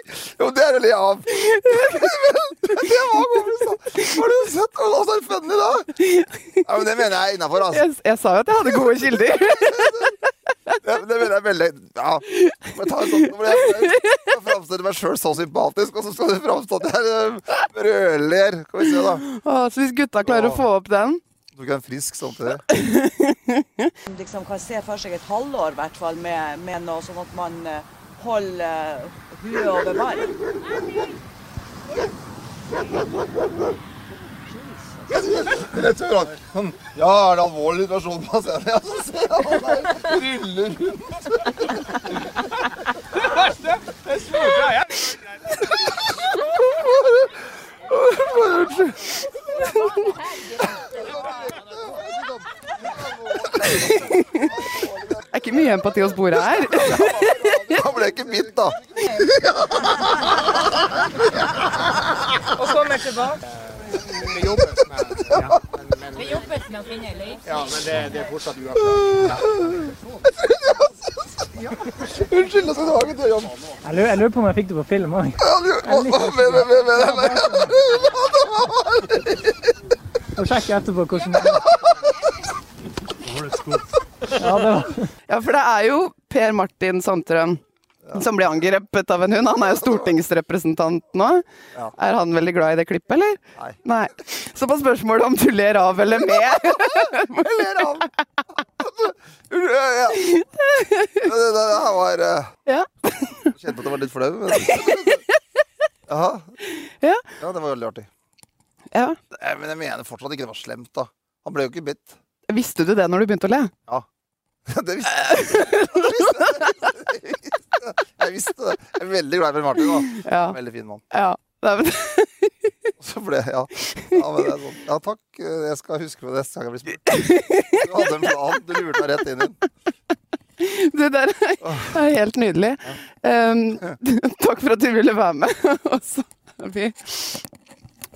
Jo, 0.40 0.50
det 0.56 0.66
er 0.66 0.78
å 0.78 0.82
le 0.86 0.92
av. 0.96 1.16
Det 2.66 3.02
var 3.12 3.26
komisk, 3.30 3.62
da. 3.66 3.74
Har 4.16 4.32
du 4.32 4.38
sett? 4.50 4.80
hva 4.80 5.02
så 5.06 5.14
er 5.14 5.20
funny, 5.26 5.58
da. 5.60 5.68
Ja, 6.58 6.72
men 6.72 6.86
det 6.88 6.96
mener 6.98 7.14
jeg 7.14 7.20
er 7.20 7.36
innafor, 7.36 7.62
altså. 7.68 7.84
jeg, 7.84 7.94
jeg 8.10 8.18
sa 8.18 8.34
jo 8.34 8.42
at 8.42 8.50
jeg 8.50 8.58
hadde 8.58 8.74
gode 8.74 8.96
kilder. 9.00 10.26
Det, 10.66 10.94
det 11.08 11.16
mener 11.20 11.34
jeg 11.36 11.44
veldig 11.44 11.68
Ja. 11.96 12.16
Men 12.76 12.90
ta 12.90 13.02
en 13.02 13.10
sånn 13.12 13.24
Nå 13.30 13.38
ble 13.38 13.52
jeg. 13.52 14.00
Jeg 14.26 14.40
framstiller 14.48 14.84
meg 14.86 14.98
sjøl 14.98 15.20
så 15.20 15.32
sympatisk, 15.38 15.94
og 15.94 16.06
så 16.08 16.14
skal 16.16 16.32
du 16.32 16.42
framstå 16.42 16.80
at 16.80 16.88
jeg 16.90 17.12
eh, 17.12 17.62
brøler. 17.76 18.58
Skal 18.66 18.82
vi 18.82 18.90
se, 18.90 19.04
da. 19.06 19.14
Å, 19.42 19.56
så 19.70 19.82
hvis 19.84 19.94
gutta 20.02 20.24
klarer 20.26 20.50
å 20.50 20.56
få 20.56 20.72
opp 20.80 20.90
den 20.92 21.16
Tok 21.56 21.70
jeg 21.70 21.74
en 21.74 21.82
frisk 21.82 22.14
samtidig. 22.14 22.58
liksom 24.20 24.44
kan 24.44 24.58
se 24.60 24.76
for 24.84 25.00
seg 25.00 25.14
et 25.16 25.22
halvår 25.24 25.72
i 25.72 25.78
hvert 25.78 25.96
fall 25.96 26.16
med, 26.20 26.58
med 26.66 26.84
noe 26.84 27.00
sånn 27.00 27.16
at 27.22 27.30
man 27.38 27.54
eh, 27.70 27.80
holder 28.26 29.00
uh, 29.00 29.08
huet 29.40 29.68
over 29.72 29.94
vann. 29.96 30.20
Jeg 35.08 35.94
tør 35.96 36.12
han 36.18 36.28
sånn, 36.52 36.70
Ja, 36.98 37.08
er 37.08 37.34
det 37.38 37.44
alvorlig 37.46 37.86
situasjon 37.86 38.20
på 38.26 38.36
scenen? 38.44 38.68
Ja, 38.68 38.78
så 38.84 38.96
ser 39.06 39.24
jeg 39.24 39.40
han 39.64 39.82
ruller 40.26 40.70
rundt. 40.76 41.10
Det 43.16 43.26
verste 43.40 43.68
er 43.72 43.80
ikke 43.80 43.96
mye 55.66 55.74
empati 55.74 56.00
hos 56.00 56.14
bordet 56.14 56.42
her. 56.42 56.66
Han 57.84 57.94
ble 57.94 58.06
ikke 58.12 58.24
bitt, 58.30 58.56
da. 58.56 58.66
Og 62.60 62.66
kommer 62.68 62.96
tilbake. 62.96 63.46
Det 64.34 64.40
jobbes 64.44 64.78
med 64.88 64.98
ja, 65.30 65.60
men, 65.76 65.86
men, 66.00 66.14
Det 66.16 66.26
jobbes 66.30 66.62
med 66.70 66.80
å 66.80 66.82
finne 66.86 67.06
en 67.10 67.18
løsning. 67.18 67.40
ja, 67.46 67.58
men 67.58 67.80
det, 67.86 67.96
det 68.12 68.20
er 68.20 68.26
fortsatt 68.30 68.56
uavklart. 68.62 69.40
Unnskyld, 72.36 72.66
jeg 72.66 72.74
skal 72.74 72.86
ha 72.90 73.00
mitt 73.06 73.20
øye 73.20 73.34
om. 73.34 73.44
Jeg 73.86 73.94
lurer, 73.94 74.08
jeg 74.22 74.32
på 74.32 74.38
om 74.40 74.46
jeg 74.46 74.56
fikk 74.60 74.68
det 74.68 74.76
på 74.76 74.86
film 74.90 75.10
òg. 75.14 75.26
Hva 75.36 75.56
mener 76.38 76.60
du? 76.60 76.76
Og 80.36 80.44
sjekk 80.50 80.66
etterpå 80.80 81.02
hvordan 81.06 81.30
det 81.32 81.40
er. 81.46 81.56
Ja, 85.30 85.40
for 85.42 85.52
det 85.56 85.62
er 85.62 85.88
jo 85.90 86.00
Per 86.32 86.52
Martin 86.56 87.02
Sandtrøen 87.04 87.56
som 88.22 88.36
blir 88.38 88.46
angrepet 88.46 89.10
av 89.10 89.22
en 89.24 89.32
hund. 89.34 89.48
Han 89.48 89.62
er 89.66 89.72
jo 89.72 89.78
stortingsrepresentant 89.80 91.02
nå. 91.18 91.30
Ja. 91.74 91.88
Er 92.06 92.14
han 92.14 92.34
veldig 92.36 92.52
glad 92.54 92.76
i 92.76 92.78
det 92.80 92.84
klippet, 92.86 93.16
eller? 93.16 93.34
Nei. 93.88 94.04
Så 94.54 94.68
på 94.70 94.76
spørsmålet 94.78 95.26
om 95.26 95.34
du 95.34 95.48
ler 95.50 95.78
av 95.80 95.98
eller 96.00 96.22
med 96.22 96.36
Jeg 96.38 97.56
ler 97.58 97.80
av. 97.82 98.04
Ja. 99.50 100.08
Det, 101.26 101.46
det, 101.54 101.62
her 101.62 101.92
var 101.94 102.22
eh, 102.26 102.46
Ja. 102.70 102.80
Kjente 103.58 103.78
at 103.78 103.84
det 103.84 103.90
var 103.92 104.00
litt 104.02 104.12
flau, 104.12 104.28
men 104.40 104.50
Jaha. 106.06 106.30
Ja. 107.02 107.14
Ja, 107.42 107.50
det 107.52 107.60
var 107.62 107.70
veldig 107.72 107.88
artig. 107.88 108.04
ja. 108.94 109.08
Men 109.58 109.70
jeg 109.72 109.78
mener 109.80 110.06
fortsatt 110.06 110.34
ikke 110.34 110.44
det 110.46 110.50
var 110.52 110.58
slemt, 110.58 110.90
da. 110.94 111.06
Han 111.46 111.54
ble 111.54 111.66
jo 111.66 111.72
ikke 111.74 111.84
bitt. 111.90 112.16
Visste 112.54 112.86
du 112.86 112.94
det 112.98 113.06
når 113.10 113.22
du 113.22 113.30
begynte 113.30 113.50
å 113.50 113.54
le? 113.54 113.62
Ja. 113.90 114.02
Det 114.86 114.96
visste 114.98 115.16
jeg. 115.16 115.36
Det 115.94 116.10
visste 116.16 116.36
jeg. 116.42 117.34
Jeg 118.20 118.32
visste 118.34 118.54
det. 118.58 118.76
Jeg 118.96 119.02
er 119.04 119.10
veldig 119.12 119.38
glad 119.40 119.48
i 119.48 119.58
Per 119.58 119.66
Martin. 119.66 119.90
da. 119.92 119.98
Ja. 120.36 120.44
Veldig 120.56 120.72
fin 120.74 120.86
mann. 120.86 121.02
ja. 121.14 121.34
Så 123.02 123.20
ble 123.24 123.40
ja. 123.46 123.62
Ja, 124.10 124.28
er 124.40 124.58
sånn. 124.60 124.76
ja, 124.86 124.96
takk. 125.02 125.20
Jeg 125.40 125.76
skal 125.80 126.02
huske 126.02 126.22
på 126.22 126.30
det 126.30 126.42
neste 126.42 126.60
gang 126.60 126.68
jeg 126.68 126.74
blir 126.76 126.84
spurt. 126.84 127.02
Du 127.86 127.96
hadde 127.96 128.14
en 128.16 128.26
plan. 128.26 128.60
Du 128.66 128.72
lurte 128.76 129.02
meg 129.02 129.10
rett 129.12 129.30
inn 129.32 129.36
i 129.36 129.46
den. 129.46 129.54
det 130.96 131.08
der 131.14 131.32
er 131.36 132.16
helt 132.16 132.38
nydelig. 132.40 132.72
Um, 133.22 133.64
takk 134.46 134.62
for 134.62 134.74
at 134.76 134.82
du 134.82 134.88
ville 134.96 135.16
være 135.16 135.36
med. 135.44 135.66
Og 135.92 136.00
så 136.06 136.24
er 136.62 136.72
vi 136.74 136.90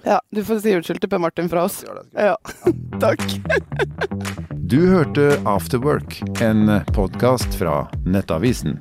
Ja, 0.04 0.20
du 0.30 0.44
får 0.44 0.60
si 0.60 0.76
unnskyld 0.76 1.00
til 1.00 1.10
Per 1.12 1.18
Martin 1.18 1.48
fra 1.48 1.64
oss. 1.68 1.84
Ja. 2.14 2.36
Takk. 3.00 3.22
Du 4.70 4.78
hørte 4.86 5.32
After 5.44 5.78
Work, 5.78 6.22
en 6.40 6.80
podkast 6.94 7.58
fra 7.58 7.88
Nettavisen. 8.06 8.78